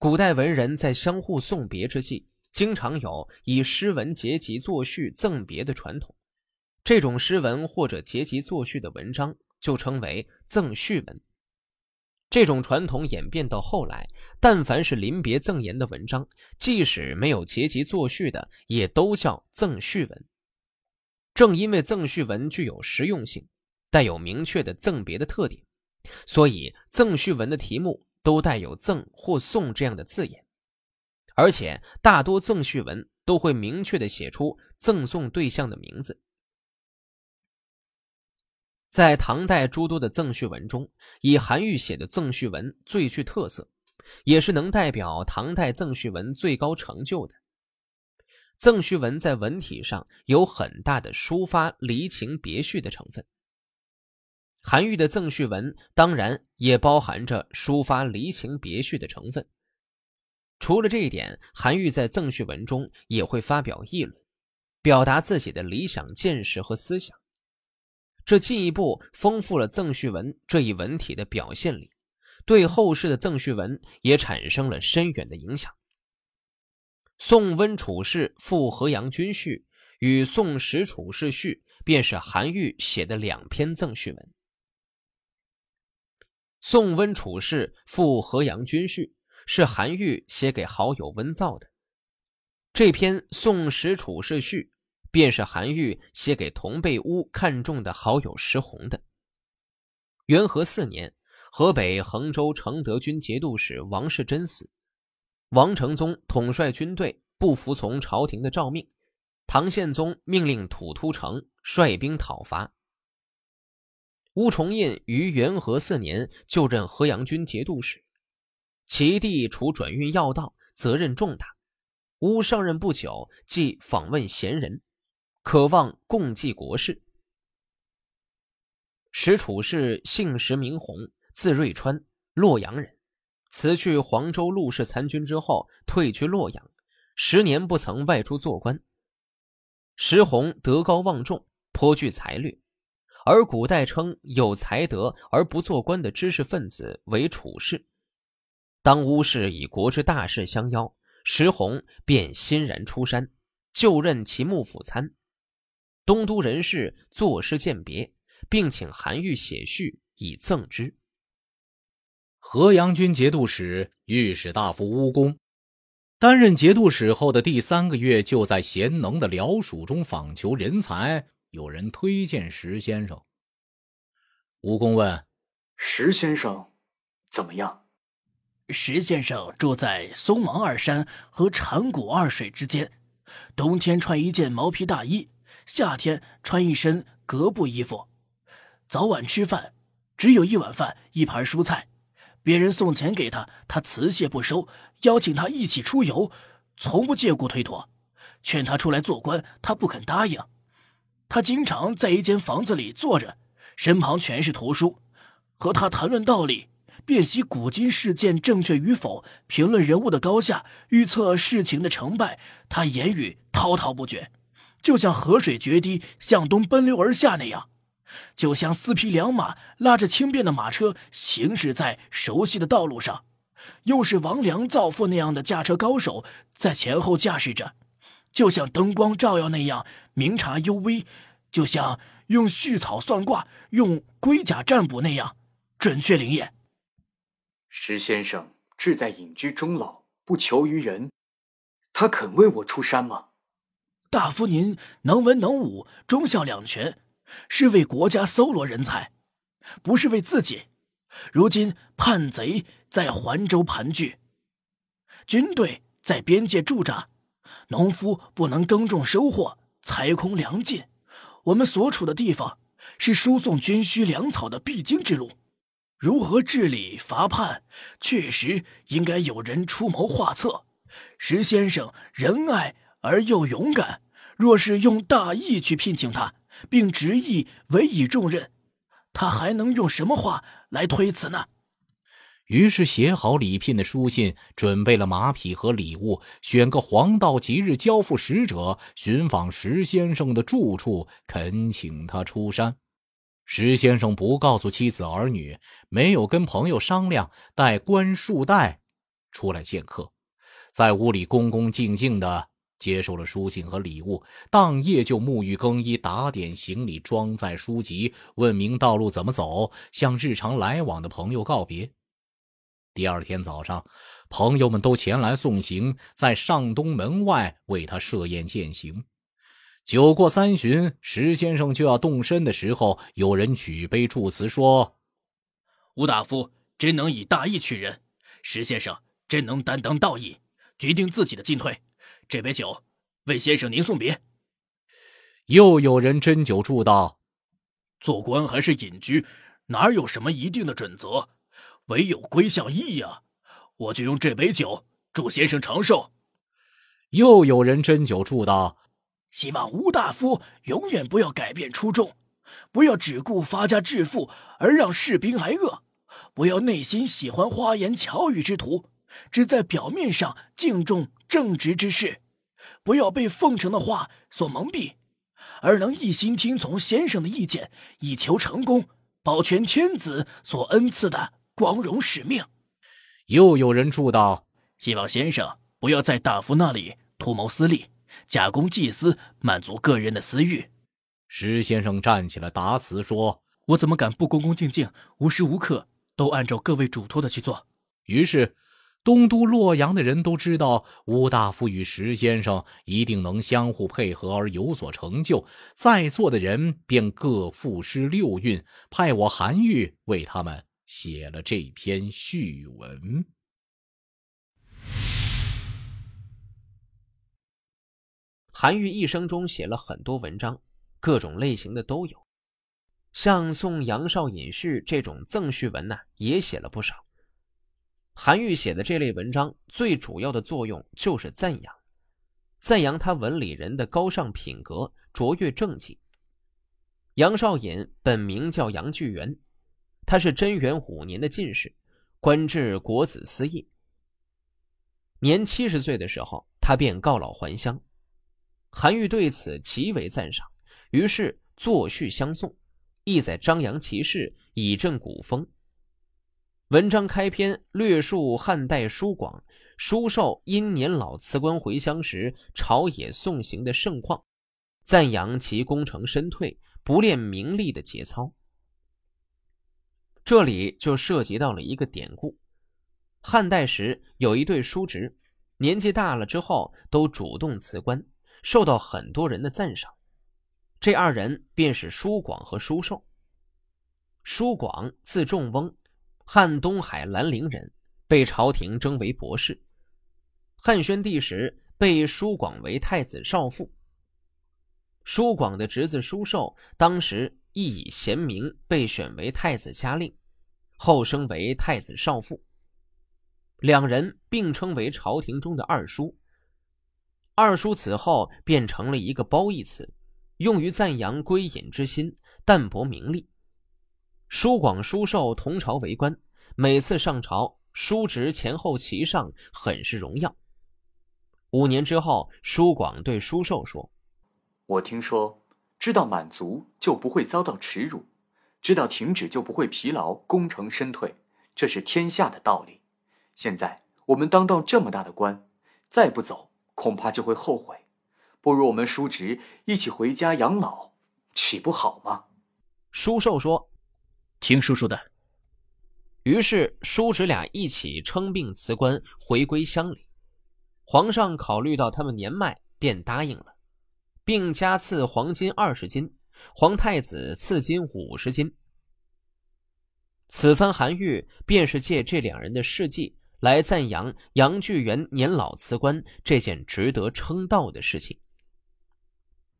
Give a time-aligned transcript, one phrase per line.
[0.00, 6.16] 古代文人在相互送别之际，经常有以诗文结集作序赠别的传统。
[6.82, 11.20] 这种诗文或者结集作序的文章就称为赠序文。
[12.30, 14.08] 这种传统演变到后来，
[14.40, 16.26] 但凡是临别赠言的文章，
[16.56, 20.24] 即使没有结集作序的，也都叫赠序文。
[21.34, 23.46] 正因为赠序文具有实用性，
[23.90, 25.62] 带有明确的赠别的特点，
[26.24, 30.44] 所以赠序文的题目都带有“赠”或“送”这样的字眼，
[31.34, 36.20] 而且大多赠序文都会明确的写出赠送对象的名字。
[38.88, 40.90] 在唐代诸多的赠序文中，
[41.20, 43.70] 以韩愈写的赠序文最具特色，
[44.24, 47.34] 也是能代表唐代赠序文最高成就的。
[48.58, 53.24] 赠序文在文体上有很大的抒发离情别绪的成分。
[54.62, 59.46] 韩愈的赠序文当然也包含着抒发离情别绪的成分。
[60.58, 64.14] 除了这一点，韩愈在赠序文中也会发表议论，
[64.82, 67.16] 表达自己的理想见识和思想。
[68.26, 71.90] 这进一步丰富了赠序文这一文体的表现力，
[72.44, 75.72] 对后世的赠序文也产生了深远的影响。
[77.16, 79.66] 《宋温处士赴河阳军序》
[80.00, 84.18] 与《宋史处士序》便是韩愈写的两篇赠序文。
[86.60, 89.02] 《宋温处士赴河阳军序》
[89.46, 91.70] 是韩愈写给好友温造的，
[92.72, 94.62] 这篇《宋史处士序》。
[95.12, 99.02] 便是韩愈写给同被乌看中的好友石弘的。
[100.26, 101.12] 元和四年，
[101.50, 104.70] 河北衡州承德军节度使王士贞死，
[105.48, 108.88] 王承宗统帅军队不服从朝廷的诏命，
[109.48, 112.72] 唐宪宗命令土突城率兵讨伐。
[114.40, 118.02] 乌重印于元和四年就任河阳军节度使，
[118.86, 121.46] 其地处转运要道，责任重大。
[122.20, 124.80] 乌上任不久，即访问贤人。
[125.42, 127.02] 渴望共济国事。
[129.12, 130.96] 石楚氏姓石名弘，
[131.34, 132.02] 字瑞川，
[132.32, 132.96] 洛阳人。
[133.50, 136.70] 辞去黄州陆氏参军之后，退居洛阳，
[137.14, 138.82] 十年不曾外出做官。
[139.96, 142.58] 石弘德高望重，颇具才略，
[143.24, 147.86] 而古代称有才德而不做官的知识分子为处士。
[148.82, 150.94] 当乌氏以国之大事相邀，
[151.24, 153.30] 石弘便欣然出山，
[153.72, 155.14] 就任其幕府参。
[156.06, 158.12] 东都人士作诗饯别，
[158.48, 160.96] 并请韩愈写序以赠之。
[162.38, 165.38] 河阳军节度使御史大夫乌公，
[166.18, 171.28] 担任节度使后的第三个月，就在贤能的僚属中访求人才。
[171.50, 173.22] 有人推荐石先生。
[174.62, 175.24] 蜈蚣问
[175.76, 176.70] ：“石先生
[177.28, 177.86] 怎么样？”
[178.70, 182.92] 石先生住在松芒二山和禅谷二水之间，
[183.56, 185.30] 冬天穿一件毛皮大衣。
[185.66, 188.08] 夏天穿一身格布衣服，
[188.88, 189.74] 早晚吃饭
[190.16, 191.88] 只有一碗饭一盘蔬菜。
[192.42, 194.66] 别人送钱给他，他辞谢不收；
[195.02, 196.30] 邀请他一起出游，
[196.76, 197.88] 从不借故推脱；
[198.42, 200.40] 劝他出来做官，他不肯答应。
[201.30, 203.38] 他经常在一间房子里坐着，
[203.76, 204.98] 身旁全是图书，
[205.58, 206.66] 和他谈论道理，
[207.06, 212.40] 辨析古今事件正确与否，评论人物的高下，预测事情的成败。
[212.68, 214.32] 他言语滔滔不绝。
[214.82, 217.68] 就像河水决堤向东奔流而下那样，
[218.34, 223.22] 就像四匹良马拉着轻便的马车行驶在熟悉的道路上，
[223.84, 226.24] 又是王良造父那样的驾车高手
[226.54, 227.74] 在前后驾驶着，
[228.32, 231.06] 就像灯光照耀那样明察幽微，
[231.50, 231.98] 就像
[232.28, 235.36] 用序草算卦、用龟甲占卜那样
[235.78, 236.54] 准确灵验。
[237.68, 241.10] 石先生志在隐居终老，不求于人，
[241.92, 243.26] 他肯为我出山吗？
[244.10, 246.98] 大夫，您能文能武，忠孝两全，
[247.48, 249.12] 是为国家搜罗人才，
[249.82, 250.64] 不是为自己。
[251.32, 254.18] 如今叛贼在环州盘踞，
[255.26, 257.08] 军队在边界驻扎，
[257.68, 260.84] 农夫不能耕种收获，财空粮尽。
[261.44, 262.58] 我们所处的地方
[262.98, 265.32] 是输送军需粮草的必经之路，
[265.98, 267.62] 如何治理伐叛，
[268.00, 270.64] 确实应该有人出谋划策。
[271.18, 272.76] 石先生仁爱。
[273.02, 274.02] 而又勇敢，
[274.36, 276.34] 若是用大义去聘请他，
[276.68, 278.50] 并执意委以重任，
[279.14, 281.46] 他还能用什么话来推辞呢？
[282.50, 292.74] 于是写好礼聘的书信，准备了马匹和礼物，选个黄道吉日交付使者，寻访石先生的住处，恳请他出山。
[293.44, 295.56] 石先生不告诉妻子儿女，
[295.88, 298.80] 没有跟朋友商量，带官束带，
[299.30, 300.10] 出来见客，
[300.74, 302.48] 在屋里恭恭敬敬的
[302.80, 311.92] 接受了书信和礼物，当夜就沐浴更衣，打点行李，装载书籍，问明道路怎么走，向日常来往的朋友告别。
[312.92, 313.86] 第二天早上，
[314.28, 319.04] 朋友们都前来送行，在上东门外为他设宴饯行。
[319.84, 324.98] 酒过三巡，石先生就要动身的时候，有人举杯祝词说
[325.94, 328.02] ：“吴大夫真能以大义取人，
[328.42, 328.96] 石先生
[329.28, 330.38] 真能担当道义，
[330.78, 331.80] 决定自己的进退。
[332.28, 332.84] 这杯酒，
[333.24, 334.20] 为先生您送别。”
[335.46, 337.18] 又有人斟酒祝道
[338.00, 339.26] ：“做官还是隐居，
[339.66, 341.28] 哪有什么一定的准则？
[341.90, 343.22] 唯有归向义呀！
[343.76, 346.12] 我就用这杯酒祝先生长寿。”
[347.10, 348.78] 又有人斟酒祝道。
[349.30, 352.16] 希望吴大夫永远不要改变初衷，
[352.72, 354.28] 不要只顾发家致富
[354.58, 355.82] 而让士兵挨饿，
[356.34, 358.86] 不要内心喜欢花言巧语之徒，
[359.30, 362.20] 只在表面上敬重正直之士，
[362.82, 364.94] 不要被奉承的话所蒙蔽，
[365.62, 367.70] 而能一心听从先生的意见，
[368.00, 368.88] 以求成功，
[369.22, 372.42] 保全天子所恩赐的光荣使命。
[373.26, 374.46] 又有人祝道：
[374.78, 377.84] 希望先生不要在大夫那里图谋私利。
[378.26, 380.70] 假公济私，满足个人的私欲。
[381.28, 385.86] 石先生站起来答辞说：“我怎么敢不恭恭敬敬，无时无刻
[386.16, 387.66] 都按照各位嘱托的去做？”
[388.06, 388.56] 于是，
[389.04, 395.46] 东都洛阳的人都知道吴大夫与石先生一定能相互配合而有所成就。
[395.74, 403.24] 在座的人便各赋诗六韵，派我韩愈为他们写了这篇序文。
[408.52, 410.60] 韩愈一生中写了很多文章，
[410.98, 412.26] 各种类型的都有，
[413.12, 417.06] 像送杨少隐序这种赠序文呢，也写了不少。
[418.12, 421.72] 韩愈写的这类文章，最主要的作用就是赞扬，
[422.58, 426.00] 赞扬他文里人的高尚品格、卓越政绩。
[427.14, 429.38] 杨少隐本名叫杨巨源，
[430.10, 431.72] 他是贞元五年的进士，
[432.18, 433.64] 官至国子司业。
[435.20, 437.80] 年七十岁的时候，他便告老还乡。
[438.70, 440.44] 韩愈对此极为赞赏，
[440.90, 442.52] 于是作序相送，
[443.04, 445.46] 意在张扬其事，以振古风。
[446.70, 449.44] 文章开篇略述汉代叔广、
[449.76, 454.24] 叔寿因年老辞官回乡时，朝野送行的盛况，
[454.82, 458.34] 赞扬其功成身退、不恋名利的节操。
[460.30, 462.38] 这里就涉及到了一个典故：
[463.20, 465.18] 汉代时有一对叔侄，
[465.56, 468.00] 年纪大了之后都主动辞官。
[468.44, 469.92] 受到很多人的赞赏，
[470.78, 473.04] 这二人便是叔广和叔寿。
[474.22, 475.74] 叔广字仲翁，
[476.18, 477.72] 汉东海兰陵人，
[478.06, 479.60] 被朝廷征为博士。
[480.58, 483.72] 汉宣帝时被叔广为太子少傅。
[485.02, 490.14] 叔广的侄子叔寿当时亦以贤明被选为太子家令，
[490.82, 492.42] 后升为太子少傅。
[493.58, 496.16] 两人并称为朝廷中的二叔。
[497.34, 499.92] 二叔此后变成了一个褒义词，
[500.38, 502.16] 用于赞扬归隐之心、
[502.46, 503.28] 淡泊名利。
[504.28, 506.18] 叔广、叔寿同朝为官，
[506.56, 510.34] 每次上朝，叔侄前后齐上，很是荣耀。
[511.50, 513.90] 五年之后，叔广对叔寿说
[514.64, 515.44] ：“我听说，
[515.78, 518.06] 知道满足就不会遭到耻辱，
[518.60, 521.14] 知道停止就不会疲劳，功成身退，
[521.54, 522.80] 这是天下的道理。
[523.34, 525.48] 现在我们当到这么大的官，
[525.88, 527.76] 再不走。”恐怕就会后悔，
[528.40, 530.92] 不如我们叔侄一起回家养老，
[531.34, 532.24] 岂不好吗？
[532.90, 533.68] 叔寿说
[534.40, 534.98] ：“听叔叔的。”
[536.24, 540.06] 于是叔侄俩一起称病辞官，回归乡里。
[540.86, 543.56] 皇上考虑到他们年迈，便答应了，
[544.24, 546.14] 并加赐黄金二十斤，
[546.54, 548.54] 皇太子赐金五十金。
[550.28, 553.16] 此番韩愈便是借这两人的事迹。
[553.40, 558.20] 来赞扬杨巨源年老辞官这件值得称道的事情。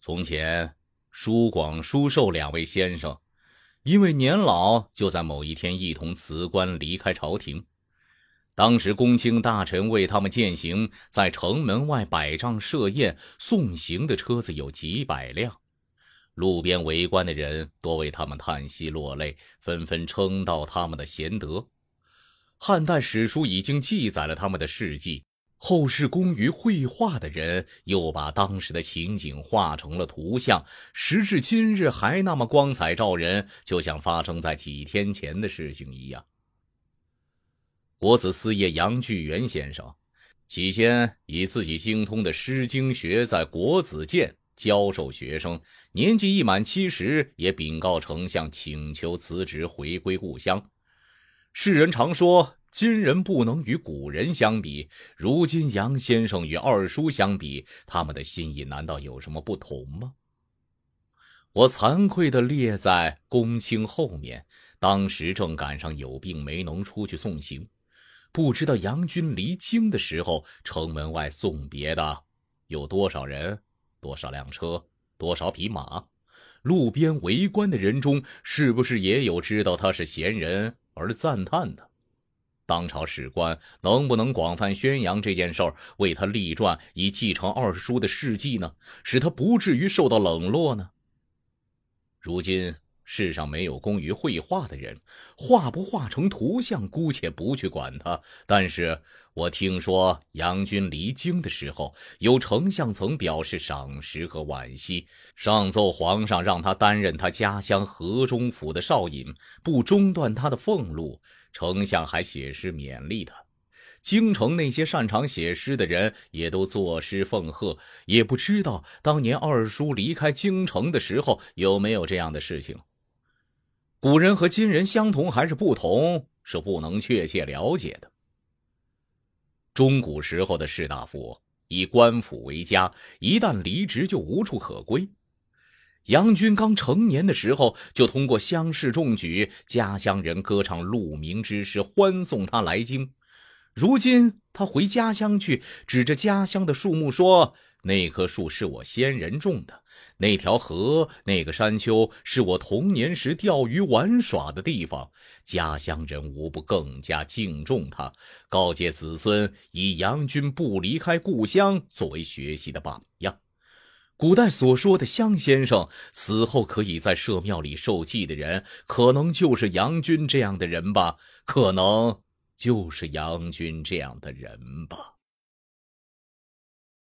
[0.00, 0.74] 从前，
[1.12, 3.16] 叔广、叔寿两位先生，
[3.84, 7.64] 因为年老，就在某一天一同辞官离开朝廷。
[8.56, 15.60] 当时，公卿大臣为他们饯行，在城门外摆帐设宴，送行的车子有几百辆。
[16.38, 21.66] 路边围观的人多为他们叹息落泪，纷纷称道他们的贤德。
[22.58, 25.24] 汉代史书已经记载了他们的事迹，
[25.56, 36.24] 后世工于绘画的人又把当时的情景画成了图像，时至今日还那么光彩照人，就像发生在几天前的事情一样。
[37.96, 39.92] 国子司业杨巨源先生，
[40.46, 45.58] 起先以自己精通的《诗经》学在国子监教授学生，
[45.92, 50.68] 年纪一满七十，也禀告丞相，请求辞职回归故乡。
[51.54, 52.56] 世人常说。
[52.70, 60.12] 今人不能与古人相比，如今杨先生与二叔相比，他们的心意难道有什么不同吗？
[61.54, 64.44] 我惭愧地列在公卿后面，
[64.78, 67.66] 当时正赶上有病没能出去送行，
[68.32, 72.24] 不知道杨军离京的时候，城门外送别的
[72.66, 73.62] 有多少人，
[74.00, 74.84] 多少辆车，
[75.16, 76.06] 多少匹马，
[76.62, 81.90] 路边围观的人中，是不是也有知道他是贤人而赞叹的？
[82.66, 88.74] 当朝史官能不能广泛宣扬这件事儿，为他立传以继承二叔的事迹呢？
[89.02, 90.90] 使他不至于受到冷落呢？
[92.20, 92.74] 如今
[93.10, 95.00] 世上没有工于绘画的人，
[95.34, 98.20] 画不画成图像，姑且不去管他。
[98.46, 99.00] 但是
[99.32, 111.22] 我听说杨军离京的时候，有丞相曾表示赏识和惋惜，上奏皇上让他担任他家乡河中府的少尹，不中断他的俸禄。
[111.50, 113.34] 丞相还写诗勉励他，
[114.02, 117.78] 京城那些擅长写诗的人也都作诗奉贺。
[118.04, 122.78] 也不知道当年二叔离开京城的时候有没有这样的事情。
[124.00, 128.12] 古人和今人相同还是不同，是不能确切了解的。
[129.74, 135.08] 中古时候的士大夫以官府为家，一旦离职就无处可归。
[136.04, 143.12] 杨军刚成年的时候，就通过乡试中举，家乡人歌唱鹿鸣之诗，欢送他来京。
[143.74, 149.82] 如今他回家乡去，指着家乡的树木说：“那棵树是我先人种的，
[150.16, 155.10] 那条河、那个山丘是我童年时钓鱼玩耍的地方。”
[155.44, 158.12] 家乡人无不更加敬重他，
[158.48, 163.38] 告诫子孙以杨军不离开故乡作为学习的榜样。
[164.16, 171.16] 古代所说的乡先生死后可以在社庙里受祭的人，可能就是杨军这样的人吧？
[171.44, 172.20] 可能
[172.56, 175.17] 就是杨军这样的人吧。